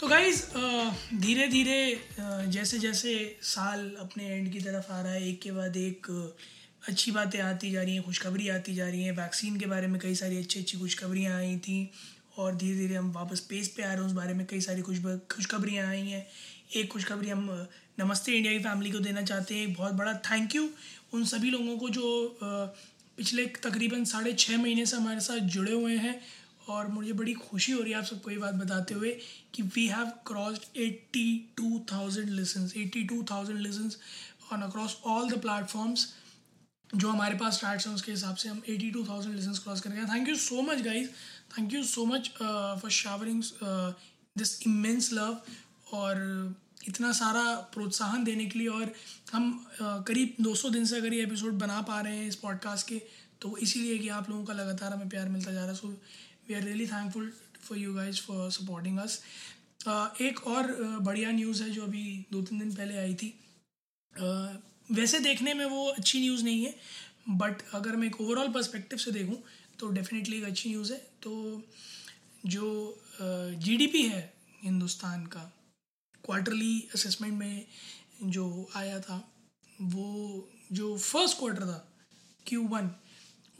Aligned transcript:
तो 0.00 0.06
गाइज़ 0.06 0.42
धीरे 1.20 1.46
धीरे 1.48 1.78
जैसे 2.46 2.78
जैसे 2.78 3.12
साल 3.42 3.80
अपने 4.00 4.24
एंड 4.24 4.52
की 4.52 4.60
तरफ़ 4.60 4.92
आ 4.92 5.00
रहा 5.00 5.12
है, 5.12 5.28
एक 5.28 5.40
के 5.42 5.52
बाद 5.52 5.76
एक 5.76 6.06
अच्छी 6.88 7.10
बातें 7.10 7.40
आती 7.40 7.70
जा 7.70 7.82
रही 7.82 7.94
हैं, 7.94 8.02
खुशखबरी 8.04 8.48
आती 8.48 8.74
जा 8.74 8.88
रही 8.88 9.02
हैं। 9.02 9.12
वैक्सीन 9.12 9.58
के 9.60 9.66
बारे 9.66 9.86
में 9.86 10.00
कई 10.00 10.14
सारी 10.14 10.38
अच्छी 10.38 10.60
अच्छी 10.60 10.78
खुशखबरियाँ 10.78 11.36
आई 11.38 11.56
थी 11.58 11.90
और 12.38 12.54
धीरे 12.56 12.78
धीरे 12.78 12.94
हम 12.94 13.10
वापस 13.12 13.40
पेज 13.50 13.68
पे 13.68 13.82
आ 13.82 13.86
रहे 13.86 13.96
हैं, 13.96 14.02
उस 14.02 14.12
बारे 14.12 14.34
में 14.34 14.46
कई 14.46 14.60
सारी 14.60 14.82
खुश 14.82 15.00
खुशखबरियाँ 15.32 15.88
आई 15.88 16.06
हैं। 16.08 16.26
एक 16.76 16.88
खुशखबरी 16.92 17.28
हम, 17.28 17.50
नमस्ते 18.00 18.32
इंडिया 18.32 18.52
की 18.52 18.64
फैमिली 18.64 18.90
को 18.90 18.98
देना 19.00 19.22
चाहते 19.22 19.54
हैं, 19.54 19.66
एक 19.66 19.74
बहुत 19.74 19.94
बड़ा 19.94 20.14
थैंक 20.30 20.54
यू 20.54 20.68
उन 21.14 21.24
सभी 21.26 21.50
लोगों 21.50 21.76
को 21.78 21.88
जो 21.90 22.36
पिछले 23.18 23.46
तकरीबन 23.62 24.04
साढ़े 24.06 24.32
छः 24.32 24.56
महीने 24.56 24.84
से 24.86 24.96
हमारे 24.96 25.20
साथ 25.20 25.38
जुड़े 25.50 25.72
हुए 25.72 25.96
हैं। 25.98 26.20
और 26.68 26.88
मुझे 26.88 27.12
बड़ी 27.12 27.34
खुशी 27.34 27.72
हो 27.72 27.82
रही 27.82 27.92
है 27.92 27.98
आप 27.98 28.04
सबको 28.04 28.30
ये 28.30 28.38
बात 28.38 28.54
बताते 28.54 28.94
हुए 28.94 29.18
कि 29.54 29.62
we 29.62 29.86
have 29.86 30.06
crossed 30.06 30.76
eighty 30.76 31.54
two 31.56 31.86
thousand 31.92 32.28
listens 32.28 32.76
eighty 32.76 33.04
two 33.04 33.22
thousand 33.30 33.60
listens 33.60 33.98
on 34.52 34.62
across 34.62 34.98
all 35.06 35.30
the 35.30 35.38
platforms 35.38 36.14
जो 36.96 37.08
हमारे 37.08 37.38
पास 37.38 37.54
स्टार्ट 37.54 37.86
हैं 37.86 37.94
उसके 37.94 38.12
हिसाब 38.12 38.36
से 38.36 38.48
हम 38.48 38.62
eighty 38.68 38.90
two 38.90 39.04
thousand 39.04 39.36
listens 39.36 39.58
cross 39.58 39.80
करेंगे 39.80 40.14
thank 40.14 40.28
you 40.28 40.36
so 40.36 40.62
much 40.62 40.80
guys 40.80 41.08
thank 41.58 41.74
you 41.74 41.84
so 41.84 42.04
much 42.04 42.28
for 42.82 42.90
showering 42.90 43.42
this 44.38 44.62
immense 44.62 45.12
love 45.12 45.42
और 45.92 46.16
इतना 46.88 47.12
सारा 47.12 47.54
प्रोत्साहन 47.54 48.24
देने 48.24 48.46
के 48.46 48.58
लिए 48.58 48.68
और 48.68 48.92
हम 49.32 49.66
uh, 49.74 49.78
करीब 49.82 50.36
200 50.44 50.72
दिन 50.72 50.84
से 50.84 50.96
अगर 50.96 51.14
ये 51.14 51.22
एपिसोड 51.22 51.52
बना 51.52 51.82
पा 51.82 52.00
रहे 52.00 52.16
हैं 52.16 52.28
इस 52.28 52.36
पॉडकास्ट 52.36 52.88
के 52.88 53.02
तो 53.40 53.56
इसीलिए 53.56 53.98
कि 53.98 54.08
आप 54.08 54.30
लोगों 54.30 54.44
का 54.44 54.54
लगातार 54.54 54.92
हमें 54.92 55.08
प्यार 55.08 55.28
मिलता 55.28 55.52
जा 55.52 55.60
रहा 55.60 55.68
है। 55.68 55.74
So 55.74 56.00
we 56.48 56.54
are 56.54 56.62
really 56.62 56.86
thankful 56.86 57.32
for 57.62 57.78
you 57.78 57.94
guys 57.94 58.20
for 58.22 58.50
supporting 58.50 58.98
us 58.98 59.22
एक 60.22 60.46
और 60.46 60.64
uh, 60.64 61.04
बढ़िया 61.06 61.30
न्यूज़ 61.32 61.62
है 61.62 61.70
जो 61.70 61.82
अभी 61.82 62.04
दो 62.32 62.40
तीन 62.42 62.58
दिन 62.58 62.74
पहले 62.74 62.96
आई 62.98 63.14
थी। 63.14 63.28
अ, 64.14 64.24
वैसे 64.90 65.18
देखने 65.20 65.54
में 65.54 65.64
वो 65.64 65.84
अच्छी 65.88 66.20
न्यूज़ 66.20 66.44
नहीं 66.44 66.64
है 66.64 66.74
बट 67.38 67.62
अगर 67.74 67.96
मैं 67.96 68.06
एक 68.06 68.20
ओवरऑल 68.20 68.52
पर्सपेक्टिव 68.52 68.98
से 68.98 69.10
देखूँ 69.12 69.36
तो 69.78 69.88
डेफिनेटली 69.90 70.36
एक 70.36 70.44
अच्छी 70.44 70.70
न्यूज़ 70.70 70.92
है। 70.92 70.98
तो 71.22 71.62
जो 72.46 72.66
जीडीपी 73.20 74.02
है 74.02 74.22
हिंदुस्तान 74.62 75.26
का 75.26 75.42
क्वार्टरली 76.24 76.88
असेसमेंट 76.94 77.34
में 77.34 77.66
जो 78.22 78.46
आया 78.76 79.00
था 79.00 79.16
वो 79.80 80.06
जो 80.72 80.96
फ़र्स्ट 80.98 81.38
क्वार्टर 81.38 81.64
था 81.64 81.78
क्यू 82.46 82.62
वन 82.68 82.90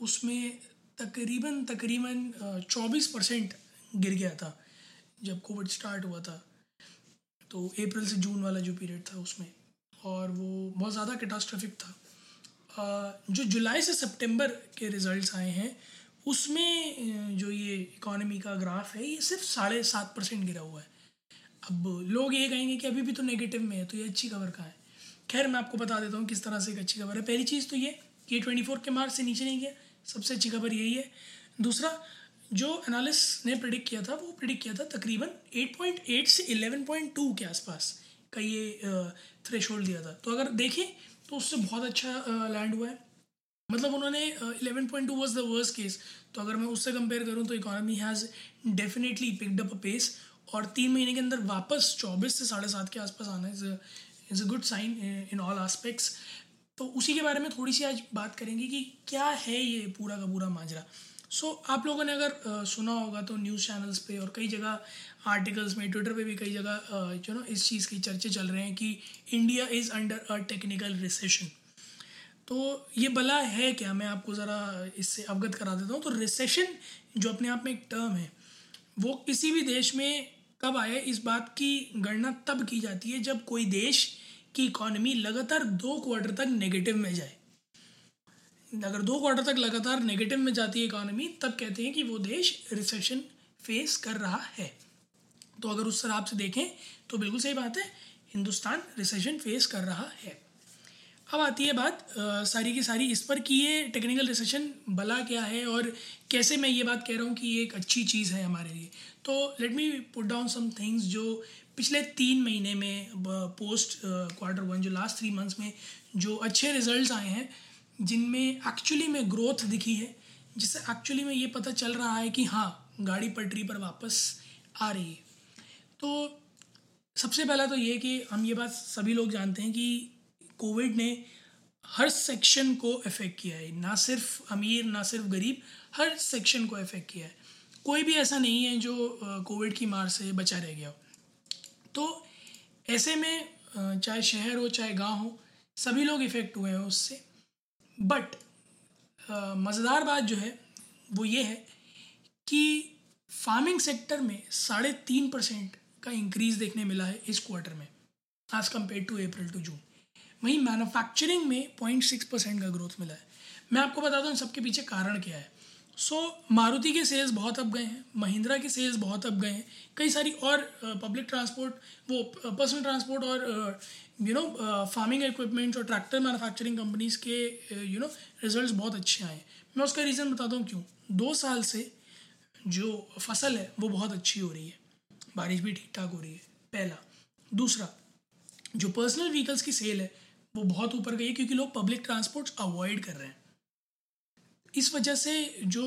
उसमें 0.00 0.58
तकरीबन 0.98 1.64
तकरीबन 1.64 2.64
चौबीस 2.70 3.06
परसेंट 3.06 3.54
गिर 3.92 4.14
गया 4.14 4.34
था 4.36 4.58
जब 5.24 5.40
कोविड 5.42 5.68
स्टार्ट 5.70 6.04
हुआ 6.04 6.20
था। 6.20 6.42
तो 7.50 7.66
अप्रैल 7.80 8.06
से 8.06 8.16
जून 8.18 8.42
वाला 8.42 8.60
जो 8.60 8.74
पीरियड 8.74 9.02
था 9.04 9.18
उसमें, 9.18 9.46
और 9.92 10.30
वो 10.30 10.72
बहुत 10.76 10.92
ज़्यादा 10.92 11.14
कैटास्ट्रफिक 11.16 11.74
था। 11.74 11.94
जो 13.30 13.44
जुलाई 13.46 13.82
से 13.82 13.94
सितंबर 13.94 14.48
के 14.78 14.88
रिजल्ट्स 14.88 15.34
आए 15.34 15.50
हैं, 15.50 15.76
उसमें 16.26 17.36
जो 17.38 17.50
ये 17.50 17.76
इकोनॉमी 17.76 18.38
का 18.40 18.54
ग्राफ 18.56 18.94
है, 18.96 19.06
ये 19.06 19.20
सिर्फ़ 19.22 19.44
साढ़े 19.44 19.82
सात 19.84 20.12
परसेंट 20.16 20.44
गिरा 20.44 20.60
हुआ 20.60 20.80
है। 20.80 20.86
अब 21.62 21.86
लोग 22.08 22.34
ये 22.34 22.48
कहेंगे 22.48 22.76
कि 22.76 22.86
अभी 22.86 23.02
भी 23.02 23.12
तो 23.12 23.22
नेगेटिव 23.22 23.62
में 23.62 23.76
है 23.76 23.84
तो 23.84 23.96
ये 23.98 24.08
अच्छी 24.08 24.28
खबर 24.28 24.50
कहाँ 24.50 24.66
है? 24.66 24.74
खैर, 25.30 25.46
मैं 25.46 25.58
आपको 25.58 25.78
बता 25.78 25.98
देता 26.00 26.16
हूँ 26.16 26.26
किस 26.26 26.44
तरह 26.44 26.60
से 26.60 26.72
एक 26.72 26.78
अच्छी 26.78 27.00
खबर 27.00 27.16
है। 27.16 27.22
पहली 27.24 27.44
चीज़ 27.46 27.68
तो 27.68 27.76
ये 27.76 27.98
कि 28.28 28.40
ट्वेंटी 28.40 28.62
फोर 28.62 28.78
के 28.78 28.90
मार्च 28.90 29.12
से 29.12 29.22
नीचे 29.22 29.44
नहीं 29.44 29.60
गया। 29.60 29.70
सबसे 30.06 30.34
अच्छी 30.34 30.50
खबर 30.50 30.72
यही 30.72 30.92
है। 30.92 31.10
दूसरा, 31.60 31.90
जो 32.52 32.82
एनालिस्ट 32.88 33.46
ने 33.46 33.54
प्रिडिक्ट 33.56 33.88
किया 33.88 34.02
था, 34.02 34.14
वो 34.14 34.32
प्रिडिक्ट 34.38 34.62
किया 34.62 34.74
था 34.74 34.84
तकरीबन 34.92 35.30
8.8 35.56 36.28
से 36.28 36.42
11.2 36.44 37.34
के 37.38 37.44
आसपास 37.44 37.92
का 38.32 38.40
ये 38.40 38.80
थ्रेश 39.46 39.70
दिया 39.72 40.00
था। 40.02 40.12
तो 40.24 40.32
अगर 40.32 40.50
देखें 40.54 40.86
तो 41.28 41.36
उससे 41.36 41.56
बहुत 41.56 41.84
अच्छा 41.84 42.48
लैंड 42.50 42.74
हुआ 42.74 42.88
है। 42.88 42.98
मतलब 43.68 43.94
उन्होंने 43.94 44.24
eleven 44.26 44.86
point 44.86 45.08
two 45.08 45.14
was 45.16 45.34
the 45.36 45.42
worst 45.46 45.74
case 45.76 45.98
तो 46.34 46.40
अगर 46.40 46.56
मैं 46.56 46.66
उससे 46.66 46.92
कंपेयर 46.92 47.24
करूँ 47.24 47.46
तो 47.46 47.54
economy 47.54 47.94
has 47.96 48.24
definitely 48.66 49.30
picked 49.32 49.60
up 49.60 49.74
pace 49.82 50.16
और 50.54 50.66
तीन 50.76 50.90
महीने 50.92 51.14
के 51.14 51.20
अंदर 51.20 51.40
वापस 51.46 51.94
चौबीस 51.98 52.38
से 52.38 52.44
साढ़े 52.44 52.68
सात 52.68 52.88
के 52.88 53.00
आसपास 53.00 53.28
आना 53.28 53.48
is 53.48 53.64
is 54.32 54.42
a 54.42 54.46
good 54.46 54.62
sign 54.62 55.26
in 55.32 55.40
all 55.40 55.58
aspects 55.58 56.16
तो 56.78 56.84
उसी 56.96 57.14
के 57.14 57.22
बारे 57.22 57.40
में 57.40 57.50
थोड़ी 57.50 57.72
सी 57.72 57.84
आज 57.84 58.02
बात 58.14 58.36
करेंगे 58.36 58.66
कि 58.66 58.80
क्या 59.08 59.24
है 59.44 59.60
ये 59.60 59.86
पूरा 59.98 60.16
का 60.16 60.26
पूरा 60.26 60.48
माजरा। 60.48 60.84
सो 61.30 61.46
so, 61.46 61.70
आप 61.70 61.86
लोगों 61.86 62.04
ने 62.04 62.12
अगर 62.12 62.64
सुना 62.66 62.92
होगा 62.92 63.22
तो 63.22 63.36
न्यूज़ 63.36 63.66
चैनल्स 63.66 63.98
पे 63.98 64.18
और 64.18 64.32
कई 64.36 64.48
जगह 64.48 64.78
आर्टिकल्स 65.26 65.76
में 65.78 65.90
ट्विटर 65.90 66.12
पे 66.12 66.24
भी 66.24 66.36
कई 66.36 66.52
जगह 66.52 67.16
जो 67.24 67.34
नो 67.34 67.42
इस 67.44 67.64
चीज़ 67.64 67.88
की 67.88 67.98
चर्चे 67.98 68.28
चल 68.28 68.48
रहे 68.48 68.62
हैं 68.62 68.74
कि 68.74 68.96
India 69.32 69.66
is 69.68 69.90
under 69.90 70.18
a 70.30 70.36
technical 70.48 70.94
recession 70.96 71.46
तो 72.48 72.86
ये 72.98 73.08
भला 73.08 73.36
है 73.36 73.72
क्या? 73.72 73.92
मैं 73.92 74.06
आपको 74.06 74.34
ज़रा 74.34 74.90
इससे 74.98 75.22
अवगत 75.24 75.54
करा 75.54 75.74
देता 75.74 75.94
हूँ। 75.94 76.02
तो 76.02 76.10
रिसेशन 76.10 76.68
जो 77.18 77.28
अपने 77.28 77.48
आप 77.48 77.64
में 77.64 77.72
एक 77.72 77.86
टर्म 77.90 78.12
है 78.12 78.30
वो 79.00 79.14
किसी 79.26 79.50
भी 79.52 79.62
देश 79.62 79.94
में 79.94 80.28
कब 80.60 80.76
आया 80.76 81.00
इस 81.06 81.22
बात 81.24 81.48
की 81.58 81.90
गणना 81.96 82.30
तब 82.46 82.64
की 82.66 82.80
जाती 82.80 83.10
है 83.10 83.18
जब 83.22 83.44
कोई 83.44 83.64
देश 83.66 84.08
की 84.54 84.66
इकॉनमी 84.66 85.14
लगातार 85.14 85.64
दो 85.82 85.98
क्वार्टर 86.00 86.30
तक 86.34 86.48
नेगेटिव 86.48 86.96
में 86.96 87.14
जाए। 87.14 87.34
अगर 88.72 89.02
दो 89.02 89.18
क्वार्टर 89.20 89.42
तक 89.42 89.58
लगातार 89.58 90.00
नेगेटिव 90.02 90.38
में 90.38 90.52
जाती 90.54 90.80
है 90.80 90.86
इकॉनमी 90.86 91.28
तब 91.42 91.56
कहते 91.60 91.84
हैं 91.84 91.92
कि 91.94 92.02
वो 92.02 92.18
देश 92.18 92.52
रिसेशन 92.72 93.20
फेस 93.60 93.96
कर 93.96 94.16
रहा 94.16 94.40
है। 94.58 94.72
तो 95.62 95.68
अगर 95.68 95.82
उस 95.82 96.02
तरह 96.02 96.24
से 96.30 96.36
देखें 96.36 96.66
तो 97.10 97.18
बिल्कुल 97.18 97.40
सही 97.40 97.54
बात 97.54 97.78
है 97.78 97.84
हिंदुस्तान 98.34 98.82
रिसेशन 98.98 99.38
फेस 99.38 99.66
कर 99.66 99.80
रहा 99.80 100.10
है। 100.24 100.36
अब 101.28 101.40
आती 101.40 101.64
है 101.64 101.72
बात 101.72 102.06
अ, 102.10 102.44
सारी 102.44 102.72
की 102.72 102.82
सारी 102.82 103.10
इस 103.12 103.22
पर 103.22 103.40
कि 103.40 103.54
ये 103.54 103.82
टेक्निकल 103.84 104.26
रिसेशन 104.26 104.68
भला 104.90 105.18
क्या 105.22 105.42
है 105.42 105.64
और 105.66 105.92
कैसे 106.30 106.56
मैं 106.56 106.68
ये 106.68 106.82
बात 106.82 107.06
कह 107.08 107.16
रहा 107.16 107.24
हूँ 107.24 107.34
कि 107.34 107.46
ये 107.48 107.62
एक 107.62 107.74
अच्छी 107.74 108.04
चीज़ 108.04 108.32
है 108.34 108.42
हमारे 108.44 108.74
लिए। 108.74 108.88
तो 109.24 109.56
let 109.60 109.72
me 109.72 109.90
put 110.14 110.24
down 110.24 110.48
some 110.48 110.70
things 110.70 111.04
जो 111.04 111.42
पिछले 111.78 112.00
तीन 112.18 112.42
महीने 112.42 112.74
में 112.74 113.10
पोस्ट 113.58 113.98
क्वार्टर 114.04 114.62
वन 114.62 114.80
जो 114.82 114.90
लास्ट 114.90 115.18
थ्री 115.18 115.30
मंथ्स 115.30 115.58
में 115.60 115.72
जो 116.16 116.36
अच्छे 116.36 116.72
रिजल्ट्स 116.72 117.12
आए 117.12 117.28
हैं, 117.28 117.48
जिनमें 118.02 118.50
एक्चुअली 118.50 119.06
में 119.08 119.30
ग्रोथ 119.30 119.64
दिखी 119.64 119.94
है, 119.94 120.14
जिससे 120.58 120.78
एक्चुअली 120.90 121.24
में 121.24 121.34
ये 121.34 121.46
पता 121.46 121.70
चल 121.72 121.94
रहा 121.94 122.16
है 122.16 122.28
कि 122.30 122.44
हाँ 122.44 122.68
गाड़ी 123.00 123.28
पटरी 123.30 123.62
पर 123.64 123.78
वापस 123.78 124.20
आ 124.80 124.90
रही 124.90 125.10
है। 125.10 125.18
तो 126.00 126.10
सबसे 127.16 127.44
पहला 127.44 127.66
तो 127.66 127.76
ये 127.76 127.96
कि 127.98 128.20
हम 128.30 128.44
ये 128.46 128.54
बात 128.54 128.72
सभी 128.72 129.14
लोग 129.14 129.30
जानते 129.30 129.62
हैं 129.62 129.72
कि 129.72 129.88
कोविड 130.58 130.96
ने 130.96 131.10
हर 131.84 132.08
सेक्शन 132.10 132.74
को 132.74 132.92
अफेक्ट 133.06 133.40
किया 133.40 133.56
है। 133.56 133.72
ना 133.80 133.94
सिर्फ़ 133.94 134.52
अमीर, 134.52 134.84
ना 134.84 135.02
सिर्फ़ 135.02 135.26
गरीब, 135.28 135.62
हर 135.94 136.16
सेक्शन 136.18 136.66
को 136.66 136.76
अफेक्ट 136.76 137.10
किया 137.10 137.26
है। 137.26 137.36
कोई 137.84 138.02
भी 138.02 138.14
ऐसा 138.16 138.38
नहीं 138.38 138.64
है 138.64 138.78
जो 138.78 139.18
कोविड 139.22 139.74
की 139.74 139.86
मार 139.86 140.08
से 140.08 140.32
बचा 140.32 140.58
रह 140.58 140.72
गया 140.72 140.88
हो। 140.88 140.94
तो 141.98 142.24
ऐसे 142.88 143.14
में 143.16 143.48
चाहे 143.76 144.22
शहर 144.22 144.56
हो, 144.56 144.68
चाहे 144.70 144.92
गाँव 144.94 145.18
हो, 145.18 145.38
सभी 145.76 146.04
लोग 146.04 146.22
इफ़ेक्ट 146.22 146.56
हुए 146.56 146.70
हैं 146.70 146.78
उससे। 146.78 147.20
बट 147.98 148.36
मज़ेदार 149.58 150.04
बात 150.04 150.24
जो 150.24 150.36
है, 150.36 150.58
वो 151.12 151.24
ये 151.24 151.42
है 151.42 151.54
कि 152.46 152.94
फ़ार्मिंग 153.30 153.80
सेक्टर 153.80 154.20
में 154.20 154.42
साढ़े 154.52 154.92
तीन 155.06 155.28
परसेंट 155.30 155.76
का 156.02 156.10
इंक्रीज़ 156.12 156.58
देखने 156.58 156.84
मिला 156.84 157.04
है 157.04 157.20
इस 157.28 157.38
क्वार्टर 157.46 157.74
में 157.74 157.86
as 158.48 158.70
compare 158.70 159.04
to 159.04 159.16
April 159.26 159.50
to 159.50 159.60
June 159.60 159.78
वहीं 160.42 160.58
मैन्युफैक्चरिंग 160.60 161.44
में 161.46 161.76
पॉइंट 161.78 162.02
सिक्स 162.04 162.26
परसेंट 162.26 162.60
का 162.60 162.68
ग्रोथ 162.68 163.00
मिला 163.00 163.14
है। 163.14 163.26
मैं 163.72 163.80
आपको 163.82 164.00
बताता 164.00 164.26
हूँ 164.26 164.36
सबके 164.36 164.60
पीछे 164.60 164.82
कारण 164.84 165.20
क्या 165.20 165.36
है। 165.36 165.50
सो 165.98 166.18
मारुति 166.52 166.92
के 166.92 167.04
सेल्स 167.04 167.30
बहुत 167.32 167.58
अप 167.58 167.66
गए 167.66 167.82
हैं 167.82 168.04
महिंद्रा 168.16 168.56
के 168.58 168.68
सेल्स 168.68 168.96
बहुत 168.96 169.26
अप 169.26 169.32
गए 169.34 169.50
हैं। 169.50 169.64
कई 169.96 170.10
सारी 170.10 170.30
और 170.30 170.60
पब्लिक 170.84 171.26
ट्रांसपोर्ट 171.28 172.10
वो 172.10 172.22
पर्सनल 172.46 172.82
ट्रांसपोर्ट 172.82 173.24
और 173.24 173.80
यू 174.22 174.34
नो 174.34 174.42
फ़ार्मिंग 174.86 175.24
इक्विपमेंट्स 175.24 175.78
और 175.78 175.84
ट्रैक्टर 175.84 176.20
मैन्युफैक्चरिंग 176.20 176.78
कंपनीज़ 176.78 177.18
के 177.26 177.38
यू 177.84 178.00
नो 178.00 178.06
रिजल्ट्स 178.44 178.72
बहुत 178.74 178.94
अच्छे 178.94 179.24
आए 179.24 179.40
मैं 179.76 179.84
उसका 179.84 180.02
रीज़न 180.02 180.32
बताता 180.32 180.56
हूँ 180.56 180.66
क्यों। 180.66 180.82
दो 181.12 181.34
साल 181.34 181.62
से 181.62 181.90
जो 182.68 183.08
फ़सल 183.18 183.56
है, 183.56 183.72
वो 183.80 183.88
बहुत 183.88 184.12
अच्छी 184.12 184.40
हो 184.40 184.52
रही 184.52 184.66
है। 184.66 184.78
बारिश 185.36 185.60
भी 185.60 185.72
ठीक 185.72 185.90
ठाक 185.94 186.10
हो 186.10 186.20
रही 186.20 186.32
है, 186.32 186.40
पहला। 186.72 186.96
दूसरा, 187.52 187.88
जो 188.76 188.88
पर्सनल 188.90 189.30
व्हीकल्स 189.30 189.62
की 189.62 189.72
सेल 189.72 190.00
है, 190.00 190.10
वो 190.54 190.62
बहुत 190.64 190.94
ऊपर 190.94 191.14
गई 191.14 191.26
है 191.26 191.34
क्योंकि 191.34 191.54
लोग 191.54 191.72
पब्लिक 191.74 192.02
ट्रांसपोर्ट 192.04 192.50
अवॉइड 192.60 193.04
कर 193.04 193.12
रहे 193.12 193.26
हैं। 193.26 193.36
इस 194.74 194.94
वजह 194.94 195.14
से 195.14 195.32
जो 195.66 195.84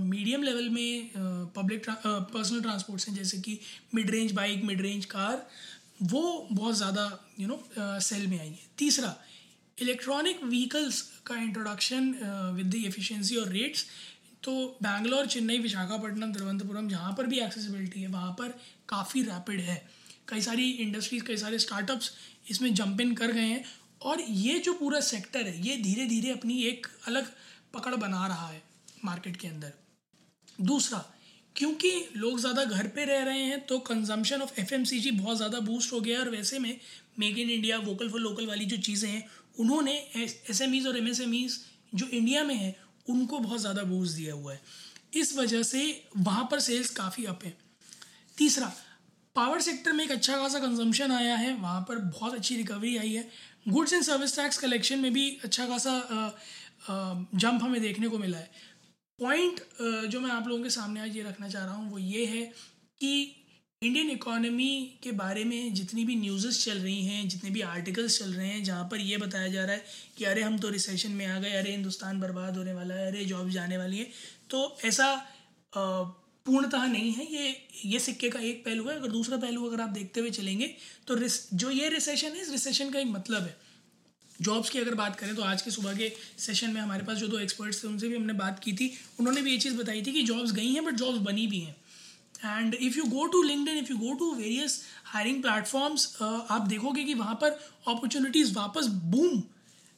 मीडियम 0.00 0.42
लेवल 0.42 0.68
में 0.70 1.10
पब्लिक 1.56 1.88
पर्सनल 1.88 2.60
ट्रांसपोर्ट्स 2.62 3.08
हैं, 3.08 3.14
जैसे 3.16 3.38
कि 3.38 3.58
mid 3.94 4.10
range 4.10 4.32
bike 4.32 4.64
mid 4.64 4.80
range 4.82 5.04
car 5.06 5.46
वो 6.04 6.48
बहुत 6.52 6.76
ज़्यादा 6.76 7.04
यू 7.40 7.48
नो 7.48 7.62
सेल 7.78 8.26
में 8.26 8.38
आई 8.38 8.48
है। 8.48 8.58
तीसरा 8.78 9.14
इलेक्ट्रॉनिक 9.78 10.42
व्हीकल्स 10.44 11.00
का 11.26 11.36
इंट्रोडक्शन 11.36 12.10
विद 12.56 12.66
द 12.66 12.84
एफिशिएंसी 12.86 13.36
और 13.36 13.48
रेट्स 13.50 13.84
तो 14.42 14.52
बैंगलोर 14.82 15.26
चेन्नई 15.28 15.58
विशाखापट्टनम 15.58 16.32
तिरुवनंतपुरम 16.32 16.88
जहाँ 16.88 17.12
पर 17.18 17.26
भी 17.26 17.38
एक्सेसिबिलिटी 17.40 18.00
है, 18.00 18.08
वहाँ 18.08 18.32
पर 18.32 18.48
काफ़ी 18.88 19.22
रैपिड 19.22 19.60
है। 19.60 19.82
कई 20.28 20.40
सारी 20.42 20.70
इंडस्ट्रीज़ 20.72 21.24
कई 21.24 21.36
सारे 21.36 21.58
स्टार्टअप्स 21.58 22.10
इसमें 22.50 22.74
जंप 22.74 23.00
इन 23.00 23.14
कर 23.14 23.32
गए 23.32 23.44
हैं 23.44 23.64
और 24.02 24.20
ये 24.20 24.58
जो 24.60 24.72
पूरा 24.74 25.00
सेक्टर 25.02 25.46
है, 25.46 25.66
ये 25.66 25.76
धीरे 25.78 26.06
धीरे 26.06 26.30
अपनी 26.30 26.62
एक 26.64 26.86
अलग 27.06 27.32
पकड़ 27.74 27.94
बना 27.96 28.26
रहा 28.26 28.48
है 28.48 28.62
मार्केट 29.04 29.36
के 29.36 29.48
अंदर। 29.48 29.72
दूसरा, 30.60 30.98
क्योंकि 31.56 31.90
लोग 32.16 32.38
ज़्यादा 32.40 32.64
घर 32.64 32.86
पे 32.88 33.04
रह 33.04 33.22
रहे 33.24 33.42
हैं 33.42 33.60
तो 33.66 33.78
कंजम्पशन 33.80 34.42
ऑफ़ 34.42 34.60
एफएमसीजी 34.60 35.10
बहुत 35.12 35.36
ज़्यादा 35.36 35.60
बूस्ट 35.62 35.92
हो 35.92 36.00
गया 36.00 36.18
और 36.20 36.28
वैसे 36.30 36.58
में 36.58 36.76
make 37.18 37.38
in 37.38 37.50
India 37.50 37.78
vocal 37.80 38.10
for 38.10 38.20
local 38.20 38.46
वाली 38.46 38.64
जो 38.66 38.76
चीज़ें 38.78 39.08
हैं, 39.10 39.24
उन्होंने 39.58 39.92
एस 40.16 40.62
और 40.86 40.98
एम 40.98 41.46
जो 41.94 42.06
इंडिया 42.06 42.42
में 42.44 42.54
है, 42.54 42.74
उनको 43.06 43.38
बहुत 43.38 43.60
ज़्यादा 43.60 43.82
बूस्ट 43.84 44.16
दिया 44.16 44.34
हुआ 44.34 44.52
है। 44.52 44.60
इस 45.14 45.36
वजह 45.36 45.62
से 45.62 45.80
वहाँ 46.18 46.46
पर 46.50 46.60
सेल्स 46.60 46.90
काफ़ी 46.92 47.24
अप 47.26 47.44
है। 47.44 47.56
तीसरा 48.38 48.72
पावर 49.36 49.60
सेक्टर 49.60 49.92
में 49.92 50.04
एक 50.04 50.10
अच्छा 50.12 50.36
खासा 50.36 50.58
कंजम्पशन 50.58 51.12
आया 51.12 51.36
है, 51.36 51.54
वहाँ 51.54 51.80
पर 51.88 51.98
बहुत 51.98 52.34
अच्छी 52.34 52.56
रिकवरी 52.56 52.96
आई 52.96 53.12
है। 53.12 53.28
Goods 53.68 53.92
and 53.92 54.02
service 54.02 54.36
tax 54.36 54.58
collection 54.58 54.98
में 54.98 55.12
भी 55.12 55.28
अच्छा 55.44 55.66
खासा 55.66 55.92
जंप 56.80 57.62
हमें 57.62 57.80
देखने 57.82 58.08
को 58.08 58.18
मिला 58.18 58.38
है। 58.38 58.50
पॉइंट 59.18 59.60
जो 60.06 60.20
मैं 60.20 60.30
आप 60.30 60.48
लोगों 60.48 60.62
के 60.62 60.70
सामने 60.70 61.00
आज 61.00 61.16
ये 61.16 61.22
रखना 61.22 61.48
चाह 61.48 61.64
रहा 61.64 61.74
हूँ, 61.74 61.90
वो 61.90 61.98
ये 61.98 62.24
है 62.26 62.42
कि 63.00 63.34
इंडियन 63.82 64.10
इकोनॉमी 64.10 64.98
के 65.02 65.12
बारे 65.14 65.42
में 65.44 65.74
जितनी 65.74 66.04
भी 66.04 66.14
न्यूज़ 66.16 66.46
चल 66.54 66.78
रही 66.78 67.04
हैं, 67.04 67.28
जितने 67.28 67.50
भी 67.50 67.60
आर्टिकल्स 67.62 68.18
चल 68.18 68.32
रहे 68.32 68.46
हैं, 68.48 68.62
जहाँ 68.64 68.84
पर 68.84 69.00
ये 69.00 69.16
बताया 69.18 69.48
जा 69.48 69.64
रहा 69.64 69.74
है 69.74 69.84
कि 70.16 70.24
अरे 70.24 70.42
हम 70.42 70.58
तो 70.58 70.68
रिसेशन 70.70 71.10
में 71.12 71.26
आ 71.26 71.38
गए, 71.40 71.52
अरे 71.52 71.70
हिंदुस्तान 71.70 72.20
बर्बाद 72.20 72.56
होने 72.56 72.72
वाला 72.72 72.94
है, 72.94 73.06
अरे 73.06 73.24
जॉब 73.24 73.50
जाने 73.50 73.78
वाली 73.78 73.98
है। 73.98 74.06
तो 74.50 74.76
ऐसा 74.84 75.14
पूर्णतः 75.72 76.86
नहीं 76.86 77.12
है। 77.12 77.26
ये 77.26 77.56
ये 77.86 77.98
सिक्के 78.00 78.28
का 78.30 78.40
एक 78.40 78.64
पहलू 78.64 78.84
है। 78.84 78.96
अगर 78.96 79.08
दूसरा 79.10 79.36
पहलू 79.38 79.66
अगर 79.66 79.80
आप 79.80 79.88
देखते 79.90 80.20
हुए 80.20 80.30
चलेंगे 80.32 80.66
तो 81.08 81.16
जो 81.54 81.70
ये 81.70 81.88
रिसेशन 81.90 82.28
है, 82.28 82.42
इस 82.42 82.50
रिसेशन 82.50 82.90
का 82.90 82.98
एक 82.98 83.06
मतलब 83.08 83.42
है। 83.42 83.56
जॉब्स 84.40 84.70
की 84.70 84.78
अगर 84.78 84.94
बात 84.94 85.16
करें 85.16 85.34
तो 85.34 85.42
आज 85.42 85.62
के 85.62 85.70
सुबह 85.70 85.94
के 85.94 86.12
सेशन 86.38 86.70
में 86.70 86.80
हमारे 86.80 87.04
पास 87.04 87.16
जो 87.16 87.28
दो 87.28 87.38
एक्सपर्ट्स 87.38 87.82
थे 87.84 87.88
उनसे 87.88 88.08
भी 88.08 88.16
हमने 88.16 88.32
बात 88.34 88.58
की 88.58 88.72
थी। 88.72 88.92
उन्होंने 89.20 89.42
भी 89.42 89.50
ये 89.50 89.58
चीज़ 89.58 89.76
बताई 89.76 90.02
थी 90.02 90.12
कि 90.12 90.22
जॉब्स 90.22 90.52
गई 90.52 90.72
हैं 90.72 90.84
बट 90.84 90.94
जॉब्स 90.94 91.18
बनी 91.20 91.46
भी 91.46 91.60
हैं। 91.60 91.76
And 92.58 92.74
if 92.74 92.96
you 92.98 93.04
go 93.06 93.26
to 93.26 93.42
linked 93.42 93.76
if 93.76 93.90
you 93.90 93.96
go 93.98 94.12
to 94.14 94.32
various 94.34 94.82
hiring 95.04 95.42
platforms 95.42 96.06
आप 96.22 96.66
देखोगे 96.68 97.04
कि 97.04 97.14
वहाँ 97.14 97.34
पर 97.34 97.50
अपॉर्चुनिटीज़ 97.88 98.54
वापस 98.54 98.86
बूम 98.86 99.42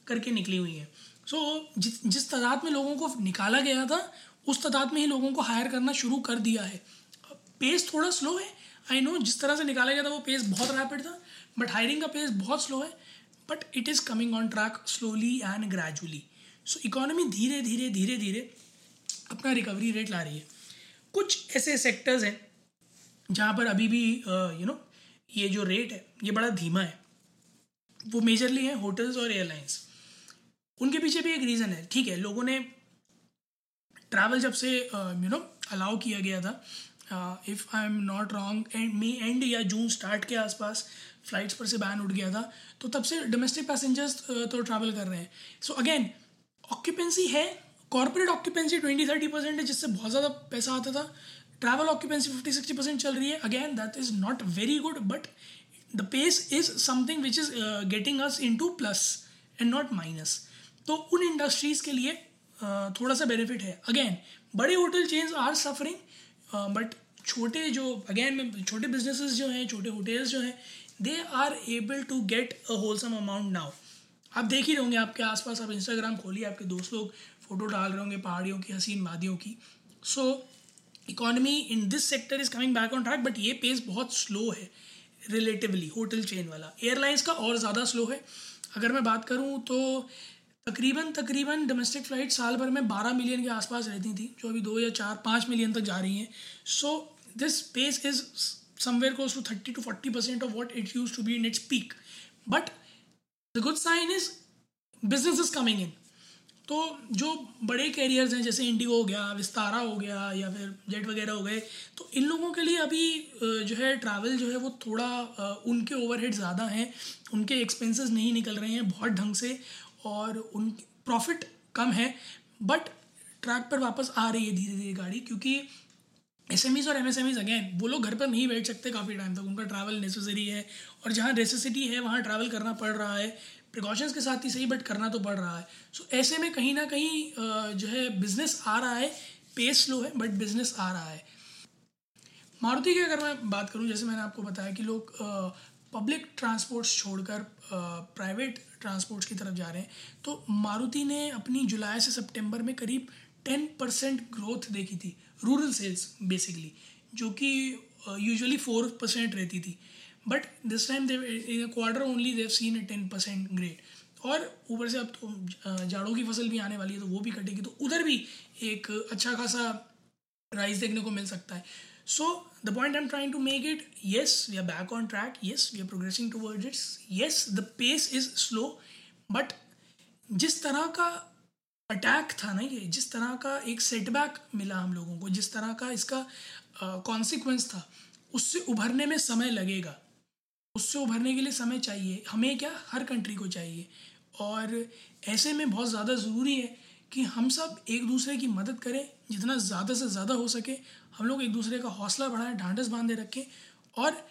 करके 0.07 0.31
निकली 0.31 0.57
हुई 0.57 0.75
हैं। 0.75 0.87
सो 1.27 1.37
so, 1.37 1.81
जिस 1.81 2.05
जिस 2.05 2.29
तादाद 2.29 2.63
में 2.63 2.71
लोगों 2.71 2.95
को 2.95 3.13
निकाला 3.19 3.59
गया 3.59 3.85
था 3.85 3.99
उस 4.47 4.61
तादाद 4.63 4.93
में 4.93 4.99
ही 5.01 5.07
लोगों 5.07 5.31
को 5.31 5.41
हायर 5.41 5.67
करना 5.67 5.91
शुरू 5.93 6.17
कर 6.21 6.39
दिया 6.39 6.63
है। 6.63 6.81
पेस 7.59 7.93
थोड़ा 7.93 8.09
स्लो 8.11 8.37
है। 8.37 8.47
आई 8.91 9.01
नो 9.01 9.17
जिस 9.17 9.39
तरह 9.41 9.55
से 9.55 9.63
निकाला 9.63 9.91
गया 9.91 10.03
था 10.03 10.09
वो 10.09 10.19
पेस 10.19 10.45
बहुत 10.45 10.71
रैपिड 10.71 11.05
था 11.05 11.17
बट 11.59 11.71
हायरिंग 11.71 12.01
का 12.01 12.07
पेस 12.07 12.29
बहुत 12.31 12.63
स्लो 12.63 12.81
है। 12.81 12.89
But 13.49 13.63
it 13.77 13.89
is 13.89 14.01
coming 14.05 14.33
on 14.35 14.47
track 14.49 14.77
slowly 14.87 15.35
and 15.37 15.65
gradually 15.71 16.23
so 16.65 16.79
economy 16.85 17.23
धीरे 17.29 17.61
धीरे 17.61 17.89
धीरे 17.89 18.17
धीरे 18.17 18.49
अपना 19.31 19.51
रिकवरी 19.51 19.91
रेट 19.91 20.09
ला 20.09 20.21
रही 20.21 20.37
है। 20.37 20.47
कुछ 21.13 21.55
ऐसे 21.55 21.77
सेक्टर्स 21.77 22.23
हैं 22.23 22.39
जहाँ 23.29 23.53
पर 23.53 23.65
अभी 23.67 23.87
भी 23.87 24.03
यू 24.15 24.65
नो 24.65 24.79
ये 25.29 25.47
जो 25.49 25.63
रेट 25.63 25.91
है, 25.91 26.05
ये 26.23 26.31
बड़ा 26.31 26.49
धीमा 26.51 26.81
है। 26.81 26.99
वो 27.99 28.21
मेजरली 28.21 28.65
है 28.65 28.73
होटल्स 28.81 29.17
और 29.17 29.31
एयरलाइंस 29.31 29.79
उनके 30.81 30.99
पीछे 30.99 31.21
भी 31.21 31.31
एक 31.31 31.43
रीज़न 31.43 31.69
है। 31.69 31.85
ठीक 31.91 32.07
है, 32.07 32.15
लोगों 32.17 32.43
ने 32.43 32.59
ट्रैवल 34.11 34.39
जब 34.39 34.53
से 34.53 34.77
यू 34.77 35.29
नो 35.29 35.37
अलाउ 35.71 35.97
किया 35.97 36.19
गया 36.19 36.41
था 36.41 37.43
if 37.49 37.65
I 37.75 37.85
am 37.85 37.99
not 38.03 38.33
wrong 38.33 38.65
and 38.75 38.93
May 38.93 39.11
and 39.21 39.43
या 39.43 39.61
जून 39.63 39.87
स्टार्ट 39.89 40.25
के 40.25 40.35
आसपास 40.37 40.87
फ्लाइट्स 41.25 41.53
पर 41.53 41.65
से 41.67 41.77
बैन 41.77 42.01
उठ 42.01 42.11
गया 42.11 42.29
था 42.31 42.41
तो 42.81 42.87
तब 42.89 43.03
से 43.03 43.19
डोमेस्टिक 43.31 43.67
पैसेंजर्स 43.67 44.15
तो 44.23 44.61
ट्रैवल 44.61 44.91
कर 44.91 45.07
रहे 45.07 45.19
हैं। 45.19 45.29
सो 45.61 45.73
अगेन 45.75 46.09
ऑक्यूपेंसी 46.71 47.25
है 47.27 47.45
corporate 47.91 48.29
occupancy 48.29 48.77
twenty 48.79 49.05
thirty 49.07 49.27
percent 49.27 49.59
है 49.59 49.65
जिससे 49.65 49.87
बहुत 49.89 50.11
ज़्यादा 50.11 50.27
पैसा 50.51 50.73
आता 50.73 50.91
था। 50.91 51.03
Travel 51.61 51.87
occupancy 51.87 52.29
fifty 52.29 52.51
sixty 52.51 52.73
percent 52.73 53.01
चल 53.01 53.15
रही 53.15 53.29
है। 53.29 53.39
Again 53.39 53.75
that 53.75 53.97
is 53.97 54.13
not 54.15 54.43
very 54.55 54.77
good 54.79 54.99
but 55.09 55.27
the 55.95 56.07
pace 56.11 56.47
is 56.53 56.71
something 56.79 57.23
which 57.23 57.39
is 57.39 57.51
getting 57.89 58.21
us 58.21 58.39
into 58.57 58.69
plus 58.75 59.03
and 59.59 59.69
not 59.71 59.93
minus 59.93 60.39
तो 60.87 60.95
उन 60.95 61.23
इंडस्ट्रीज़ 61.23 61.83
के 61.83 61.91
लिए 61.91 62.11
uh, 62.11 62.99
थोड़ा 62.99 63.15
सा 63.15 63.25
बेनिफिट 63.25 63.61
है। 63.61 63.79
अगेन 63.89 64.17
बड़े 64.55 64.75
hotel 64.75 65.05
chains 65.07 65.33
are 65.37 65.55
suffering 65.55 65.95
but 66.75 66.93
छोटे 67.25 67.69
जो 67.69 67.83
अगेन 68.09 68.63
छोटे 68.67 68.87
बिजनेसेस 68.87 69.31
जो 69.33 69.47
हैं 69.47 69.67
छोटे 69.67 69.89
होटल्स 69.89 70.29
जो 70.29 70.39
हैं 70.41 70.53
they 71.01 71.15
are 71.35 71.57
able 71.69 72.03
to 72.03 72.19
get 72.25 72.53
a 72.53 72.73
wholesome 72.75 73.15
amount 73.17 73.51
now 73.51 73.71
आप 74.31 74.45
देख 74.45 74.65
ही 74.65 74.73
रहोगे 74.73 74.97
आपके 74.97 75.23
आसपास, 75.23 75.61
आप 75.61 75.71
इंस्टाग्राम 75.71 76.15
खोलिए, 76.17 76.43
आपके 76.45 76.65
दोस्त 76.65 76.93
लोग 76.93 77.11
फ़ोटो 77.41 77.65
डाल 77.67 77.91
रहे 77.91 77.99
होंगे 77.99 78.17
पहाड़ियों 78.19 78.59
की, 78.59 78.73
हसीन 78.73 79.01
वादियों 79.03 79.35
की। 79.35 79.57
So 80.03 80.23
economy 81.09 81.57
in 81.71 81.87
this 81.89 82.03
sector 82.05 82.41
is 82.41 82.49
coming 82.49 82.75
back 82.75 82.93
on 82.93 83.03
track 83.03 83.23
but 83.23 83.39
ये 83.39 83.53
पेस 83.61 83.83
बहुत 83.87 84.15
स्लो 84.15 84.49
है 84.51 84.69
रिलेटिवली 85.29 85.87
होटल 85.87 86.23
चेन 86.23 86.47
वाला। 86.49 86.71
एयरलाइंस 86.83 87.21
का 87.21 87.33
और 87.33 87.57
ज़्यादा 87.57 87.85
स्लो 87.85 88.05
है। 88.05 88.21
अगर 88.77 88.91
मैं 88.91 89.03
बात 89.03 89.25
करूँ 89.25 89.59
तो 89.63 89.79
तकरीबन 90.67 91.11
तकरीबन 91.13 91.67
डोमेस्टिक 91.67 92.05
फ़्लाइट 92.05 92.31
साल 92.31 92.55
भर 92.55 92.69
में 92.69 92.81
12 92.87 93.13
मिलियन 93.13 93.43
के 93.43 93.49
आसपास 93.49 93.87
रहती 93.87 94.13
थी, 94.13 94.35
जो 94.39 94.49
अभी 94.49 94.61
दो 94.61 94.79
या 94.79 94.89
चार, 94.91 95.15
पाँच 95.25 95.49
मिलियन 95.49 95.73
तक 95.73 95.81
जा 95.81 95.99
रही 95.99 96.17
हैं। 96.17 96.29
So 96.71 96.97
this 97.37 97.61
pace 97.69 98.05
is 98.05 98.21
somewhere 98.83 99.15
close 99.15 99.33
to 99.37 99.47
30 99.47 99.73
to 99.73 99.87
40 99.87 100.13
percent 100.17 100.45
of 100.49 100.59
what 100.59 100.77
it 100.81 100.93
used 100.99 101.15
to 101.15 101.25
be 101.31 101.39
in 101.39 101.49
its 101.49 101.65
peak. 101.71 101.97
But 102.47 102.71
the 103.55 103.65
good 103.65 103.77
sign 103.79 104.11
is 104.11 104.29
business 105.03 105.47
is 105.47 105.51
coming 105.57 105.81
in. 105.87 105.97
तो 106.67 106.77
जो 107.11 107.29
बड़े 107.69 107.89
कैरियर्स 107.89 108.33
हैं, 108.33 108.41
जैसे 108.43 108.65
इंडिगो 108.65 108.97
हो 108.97 109.03
गया 109.05 109.31
विस्तारा 109.37 109.77
हो 109.77 109.95
गया, 109.95 110.31
या 110.33 110.49
फिर 110.51 110.69
जेट 110.89 111.07
वगैरह 111.07 111.31
हो 111.31 111.41
गए 111.43 111.59
तो 111.97 112.09
इन 112.13 112.25
लोगों 112.25 112.51
के 112.53 112.61
लिए 112.61 112.77
अभी 112.79 113.07
जो 113.41 113.75
है 113.75 113.95
ट्रैवल 113.97 114.37
जो 114.37 114.49
है 114.51 114.57
वो 114.57 114.69
थोड़ा 114.85 115.09
उनके 115.67 115.95
ओवरहेड 115.95 116.33
ज़्यादा 116.35 116.65
हैं, 116.65 116.93
उनके 117.33 117.59
एक्सपेंसेस 117.61 118.09
नहीं 118.09 118.31
निकल 118.33 118.57
रहे 118.57 118.71
हैं 118.71 118.87
बहुत 118.89 119.11
ढंग 119.11 119.35
से, 119.35 119.59
और 120.05 120.37
उन 120.37 120.69
प्रॉफिट 121.05 121.45
कम 121.75 121.91
है 121.91 122.13
बट 122.63 122.89
ट्रैक 123.43 123.67
पर 123.71 123.79
वापस 123.79 124.11
आ 124.17 124.29
रही 124.29 124.45
है 124.45 124.55
धीरे 124.55 124.75
धीरे 124.75 124.93
गाड़ी, 124.93 125.19
क्योंकि 125.19 125.61
एस 126.47 126.65
एम 126.65 126.77
और 126.89 126.97
M 126.97 127.07
S 127.07 127.17
M 127.17 127.27
Es 127.29 127.37
again 127.39 127.69
वो 127.79 127.87
लोग 127.87 128.05
घर 128.05 128.15
पर 128.15 128.27
नहीं 128.27 128.47
बैठ 128.47 128.67
सकते 128.67 128.91
काफ़ी 128.91 129.15
टाइम 129.17 129.35
तक। 129.35 129.41
उनका 129.41 129.63
ट्रैवल 129.65 129.95
नेसेसरी 129.99 130.45
है 130.47 130.65
और 131.05 131.11
जहाँ 131.11 131.31
नेसेसिटी 131.33 131.87
है 131.87 131.99
वहाँ 131.99 132.21
ट्रैवल 132.23 132.49
करना 132.49 132.73
पड़ 132.73 132.91
रहा 132.91 133.15
है। 133.17 133.27
प्रिकॉशंस 133.73 134.13
के 134.13 134.21
साथ 134.21 134.45
ही 134.45 134.49
सही 134.49 134.65
बट 134.65 134.81
करना 134.83 135.09
तो 135.09 135.19
पड़ 135.19 135.35
रहा 135.35 135.57
है। 135.57 135.67
सो 135.93 136.03
so, 136.03 136.11
ऐसे 136.11 136.37
में 136.37 136.51
कहीं 136.53 136.73
ना 136.73 136.85
कहीं 136.85 137.75
जो 137.75 137.87
है 137.87 138.09
बिज़नेस 138.21 138.61
आ 138.67 138.77
रहा 138.79 138.95
है। 138.95 139.11
पेस 139.55 139.85
स्लो 139.85 140.01
है 140.01 140.11
बट 140.17 140.29
बिज़नेस 140.39 140.75
आ 140.79 140.91
रहा 140.91 141.09
है। 141.09 141.23
मारुति 142.61 142.93
की 142.93 142.99
अगर 142.99 143.23
मैं 143.23 143.49
बात 143.49 143.69
करूँ 143.69 143.87
जैसे 143.87 144.05
मैंने 144.05 144.21
आपको 144.21 144.41
बताया 144.41 144.71
कि 144.71 144.83
लोग 144.83 145.15
पब्लिक 145.93 146.27
ट्रांसपोर्ट्स 146.37 146.95
छोड़कर 146.97 147.45
प्राइवेट 148.15 148.59
ट्रांसपोर्ट्स 148.81 149.27
की 149.27 149.35
तरफ़ 149.35 149.55
जा 149.55 149.69
रहे 149.69 149.81
हैं 149.81 149.89
तो 150.25 150.43
मारुति 150.49 151.03
ने 151.03 151.29
अपनी 151.31 151.65
जुलाई 151.65 151.99
से 151.99 152.11
सितंबर 152.11 152.61
में 152.61 152.75
करीब 152.75 153.07
टेन 153.45 153.67
परसेंट 153.79 154.21
ग्रोथ 154.31 154.71
देखी 154.71 154.95
थी। 154.97 155.15
रूरल 155.43 155.71
सेल्स 155.73 156.07
बेसिकली 156.23 156.71
जो 157.15 157.29
कि 157.41 157.51
यूजुअली 158.19 158.57
फोर 158.57 158.87
परसेंट 159.01 159.35
रहती 159.35 159.59
थी. 159.59 159.77
But 160.27 160.45
this 160.67 160.87
time 160.87 161.07
they 161.07 161.13
in 161.53 161.67
quarter 161.73 162.01
only 162.01 162.33
they've 162.33 162.47
seen 162.55 162.77
a 162.77 162.81
ten 162.89 163.07
percent 163.09 163.47
grade 163.51 163.77
और 164.25 164.49
ऊपर 164.71 164.89
से 164.89 164.97
अब 164.97 165.13
तो 165.21 165.85
जाड़ों 165.85 166.13
की 166.15 166.23
फ़सल 166.23 166.49
भी 166.49 166.57
आने 166.59 166.77
वाली 166.77 166.93
है 166.93 166.99
तो 166.99 167.05
वो 167.07 167.19
भी 167.19 167.31
कटेगी 167.31 167.61
तो 167.61 167.75
उधर 167.81 168.03
भी 168.03 168.15
एक 168.63 168.89
अच्छा 169.11 169.33
खासा 169.33 169.69
राइस 170.51 170.77
देखने 170.77 171.01
को 171.01 171.11
मिल 171.11 171.25
सकता 171.25 171.55
है. 171.55 171.63
So 172.07 172.25
the 172.65 172.73
point 172.75 172.95
I 172.95 173.01
am 173.01 173.07
trying 173.09 173.31
to 173.33 173.39
make 173.39 173.65
it 173.65 173.85
yes 174.05 174.45
we 174.49 174.57
are 174.57 174.63
back 174.65 174.93
on 174.93 175.05
track 175.07 175.33
yes 175.43 175.69
we 175.73 175.79
are 175.81 175.87
progressing 175.87 176.31
towards 176.31 176.65
its 176.65 176.99
yes 177.11 177.45
the 177.49 177.65
pace 177.77 178.09
is 178.13 178.29
slow 178.37 178.67
but 179.31 179.53
जिस 180.29 180.61
तरह 180.63 180.85
का 180.95 181.09
अटैक 181.91 182.31
था 182.33 182.53
ना 182.53 182.61
ये, 182.61 182.79
जिस 182.79 183.11
तरह 183.11 183.35
का 183.43 183.57
एक 183.67 183.81
सेटबैक 183.81 184.37
मिला 184.55 184.75
हम 184.77 184.93
लोगों 184.93 185.17
को, 185.19 185.29
जिस 185.29 185.51
तरह 185.53 185.73
का 185.73 185.89
इसका 185.91 186.25
कॉन्सिक्वेंस 187.05 187.67
था, 187.69 187.87
उससे 188.33 188.59
उभरने 188.69 189.05
में 189.05 189.17
समय 189.19 189.49
लगेगा। 189.51 189.97
उससे 190.75 190.99
उभरने 190.99 191.33
के 191.35 191.41
लिए 191.41 191.51
समय 191.53 191.79
चाहिए, 191.79 192.23
हमें 192.29 192.57
क्या? 192.57 192.71
हर 192.87 193.03
कंट्री 193.03 193.35
को 193.35 193.47
चाहिए। 193.47 193.87
और 194.39 194.85
ऐसे 195.27 195.53
में 195.53 195.69
बहुत 195.69 195.89
ज़्यादा 195.89 196.13
ज़रूरी 196.15 196.55
है 196.55 196.75
कि 197.11 197.23
हम 197.25 197.49
सब 197.49 197.79
एक 197.89 198.07
दूसरे 198.07 198.35
की 198.37 198.47
मदद 198.49 198.79
करें, 198.79 199.05
जितना 199.31 199.55
ज़्यादा 199.59 199.93
से 199.93 200.07
ज़्यादा 200.09 200.33
हो 200.33 200.47
सके, 200.47 200.77
हम 201.17 201.25
लोग 201.25 201.43
एक 201.43 201.51
दूसरे 201.53 201.79
का 201.79 201.89
हौसला 201.89 202.27
बढ़ाएँ, 202.27 202.55
ढांढस 202.55 202.87
बांधे 202.87 203.13
रखें, 203.15 203.43
और 203.95 204.25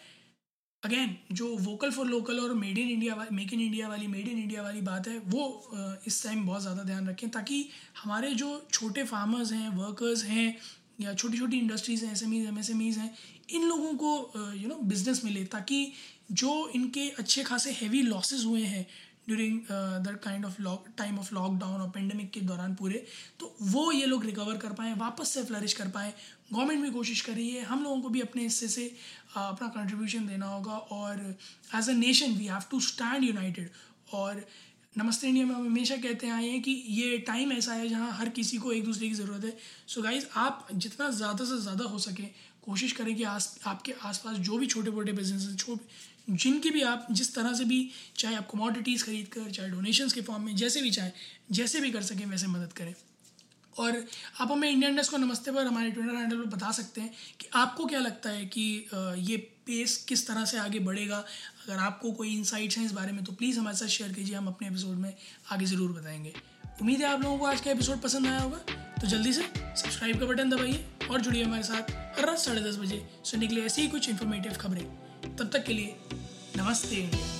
अगेन 0.83 1.17
जो 1.33 1.47
वोकल 1.59 1.91
फॉर 1.91 2.07
लोकल 2.07 2.39
और 2.41 2.53
made 2.55 2.79
in 2.79 2.89
India 2.89 3.27
make 3.33 3.53
in 3.53 3.61
India 3.61 3.89
वाली 3.89 4.07
मेड 4.07 4.29
इन 4.29 4.39
इंडिया 4.39 4.63
वाली 4.63 4.81
बात 4.81 5.09
है, 5.09 5.19
वो 5.19 6.01
इस 6.07 6.23
टाइम 6.25 6.47
बहुत 6.47 6.63
ज़्यादा 6.63 6.83
ध्यान 6.83 7.09
रखें 7.09 7.29
ताकि 7.31 7.67
हमारे 8.03 8.31
जो 8.35 8.49
छोटे 8.73 9.05
फार्मर्स 9.05 9.53
हैं 9.53 9.69
वर्कर्स 9.77 10.25
हैं, 10.25 10.57
या 11.01 11.13
छोटी 11.15 11.39
छोटी 11.39 11.59
इंडस्ट्रीज़ 11.59 12.05
हैं 12.05 12.13
S 12.13 12.23
M 12.23 12.35
M 12.35 12.59
S 12.59 12.71
M 12.71 12.83
Es 12.83 12.99
हैं, 12.99 13.15
इन 13.51 13.65
लोगों 13.65 13.93
को 13.95 14.53
यू 14.55 14.69
नो 14.69 14.79
बिज़नेस 14.85 15.25
मिले 15.25 15.45
ताकि 15.53 15.93
जो 16.33 16.69
इनके 16.75 17.09
अच्छे 17.19 17.43
खासे 17.45 17.71
हैवी 17.73 18.03
लॉसेस 18.03 18.45
हुए 18.45 18.63
हैं 18.65 18.87
during 19.27 19.61
the 20.05 20.19
kind 20.25 20.45
of 20.45 20.61
lock 20.63 20.85
time 20.99 21.19
of 21.19 21.35
lockdown 21.35 21.81
और 21.81 21.91
पेंडेमिक 21.91 22.31
के 22.31 22.41
दौरान 22.43 22.75
पूरे 22.75 23.05
तो 23.41 23.55
वो 23.63 23.91
ये 23.93 24.07
लोग 24.07 24.25
रिकवर 24.25 24.57
कर 24.57 24.73
पाएँ, 24.73 24.95
वापस 24.97 25.29
से 25.29 25.43
फ्लरिश 25.45 25.73
कर 25.73 25.89
पाएँ 25.89 26.13
गवर्नमेंट 26.53 26.83
भी 26.83 26.91
कोशिश 26.91 27.21
कर 27.21 27.33
रही 27.33 27.51
है। 27.51 27.63
हम 27.65 27.83
लोगों 27.85 28.01
को 28.01 28.09
भी 28.09 28.21
अपने 28.21 28.43
हिस्से 28.43 28.69
से 28.69 28.87
अपना 29.37 29.69
कंट्रीब्यूशन 29.69 30.27
देना 30.27 30.47
होगा 30.47 30.77
और 30.93 31.21
as 31.77 31.89
a 31.89 31.93
nation 31.95 32.35
we 32.35 32.47
have 32.47 32.63
to 32.71 32.81
stand 32.81 33.25
united 33.25 33.71
और 34.15 34.45
नमस्ते 34.95 35.29
इंडिया 35.29 35.47
में 35.47 35.55
हम 35.55 35.67
हमेशा 35.67 35.97
कहते 35.97 36.29
आए 36.29 36.47
हैं 36.47 36.61
कि 36.63 36.71
ये 36.91 37.19
टाइम 37.27 37.53
ऐसा 37.53 37.73
है 37.73 37.89
जहाँ 37.89 38.11
हर 38.13 38.29
किसी 38.39 38.59
को 38.59 38.73
एक 38.73 38.85
दूसरे 38.85 39.09
की 39.09 39.15
ज़रूरत 39.15 39.45
है। 39.45 39.57
सो 39.87 40.01
so 40.01 40.05
गाइज़ 40.05 40.27
आप 40.37 40.67
जितना 40.75 41.11
ज़्यादा 41.11 41.45
से 41.45 41.61
ज़्यादा 41.63 41.85
हो 41.85 41.99
सके, 41.99 42.23
कोशिश 42.63 42.93
करें 42.93 43.15
कि 43.17 43.23
आस, 43.25 43.59
आपके 43.67 43.93
आसपास 44.05 44.37
जो 44.39 44.59
भी 44.59 44.67
छोटे 44.67 44.91
मोटे 44.91 45.13
बिज़नेस 45.13 45.69
हैं 45.69 45.79
जिनकी 46.33 46.71
भी 46.71 46.83
आप 46.83 47.07
जिस 47.11 47.35
तरह 47.35 47.53
से 47.55 47.65
भी 47.65 47.79
चाहे 48.17 48.35
आप 48.37 48.49
कमोडिटीज़ 48.51 49.05
खरीद 49.05 49.29
कर 49.29 49.51
चाहे 49.51 49.71
डोनेशंस 49.71 50.13
के 50.13 50.21
फॉर्म 50.23 50.43
में, 50.43 50.55
जैसे 50.57 50.83
भी 50.83 50.91
चाहे, 50.91 51.11
जैसे 51.51 51.81
भी 51.81 51.91
कर 51.91 52.03
सकें, 52.03 52.25
वैसे 52.27 52.47
मदद 52.47 52.73
करें। 52.73 52.95
और 53.81 53.97
आप 54.41 54.51
हमें 54.53 54.69
इंडियन 54.71 54.97
डेस्क 54.97 55.11
को 55.11 55.17
नमस्ते 55.19 55.51
पर 55.51 55.67
हमारे 55.67 55.91
ट्विटर 55.91 56.15
हैंडल 56.15 56.37
पर 56.37 56.57
बता 56.57 56.71
सकते 56.73 57.01
हैं 57.01 57.11
कि 57.41 57.49
आपको 57.55 57.87
क्या 57.87 58.01
लगता 58.01 58.31
है 58.31 58.45
कि 58.47 58.65
ये 59.21 59.37
पेस 59.67 59.97
किस 60.09 60.27
तरह 60.27 60.45
से 60.45 60.59
आगे 60.59 60.79
बढ़ेगा? 60.81 61.17
अगर 61.17 61.79
आपको 61.79 62.13
कोई 62.13 62.35
इंसाइट्स 62.37 62.79
हैं 62.79 62.85
इस 62.87 62.93
बारे 62.93 63.13
में 63.13 63.25
तो 63.25 63.33
प्लीज़ 63.33 63.59
हमारे 63.59 63.77
साथ 63.77 63.89
शेयर 63.89 64.13
कीजिए, 64.13 64.35
हम 64.37 64.47
अपने 64.47 64.69
एपिसोड 64.69 64.97
में 64.97 65.15
आगे 65.53 65.67
ज़रूर 65.67 65.93
बताएँगे। 65.93 66.35
उम्मीद 66.81 67.01
है 67.01 67.07
आप 67.07 67.23
लोगों 67.23 67.39
को 67.39 67.47
आज 67.47 67.61
का 67.61 67.71
एपिसोड 67.71 68.01
पसंद 68.01 68.27
आया 68.27 68.39
होगा। 68.39 68.59
तो 69.01 69.07
जल्दी 69.07 69.33
से 69.33 69.43
सब्सक्राइब 69.43 70.21
का 70.21 70.27
बटन 70.27 70.51
दबाइए 70.51 70.85
और 71.11 71.21
जुड़िए 71.21 71.45
हमारे 71.45 71.63
साथ 71.63 71.91
हर 72.19 72.27
रात 72.27 72.39
साढ़े 72.39 72.61
दस 72.61 72.77
बजे 72.77 73.03
सुनने 73.25 73.47
के 73.47 73.55
लिए 73.55 73.65
ऐसी 73.65 73.83
ही 73.83 73.89
कुछ 73.89 74.09
इन्फॉर्मेटिव 74.09 74.57
खबरें। 74.61 74.85
तब 75.37 75.51
तक 75.53 75.65
के 75.65 75.73
लिए 75.73 75.97
नमस्ते 76.57 76.97
इंडिया 76.97 77.40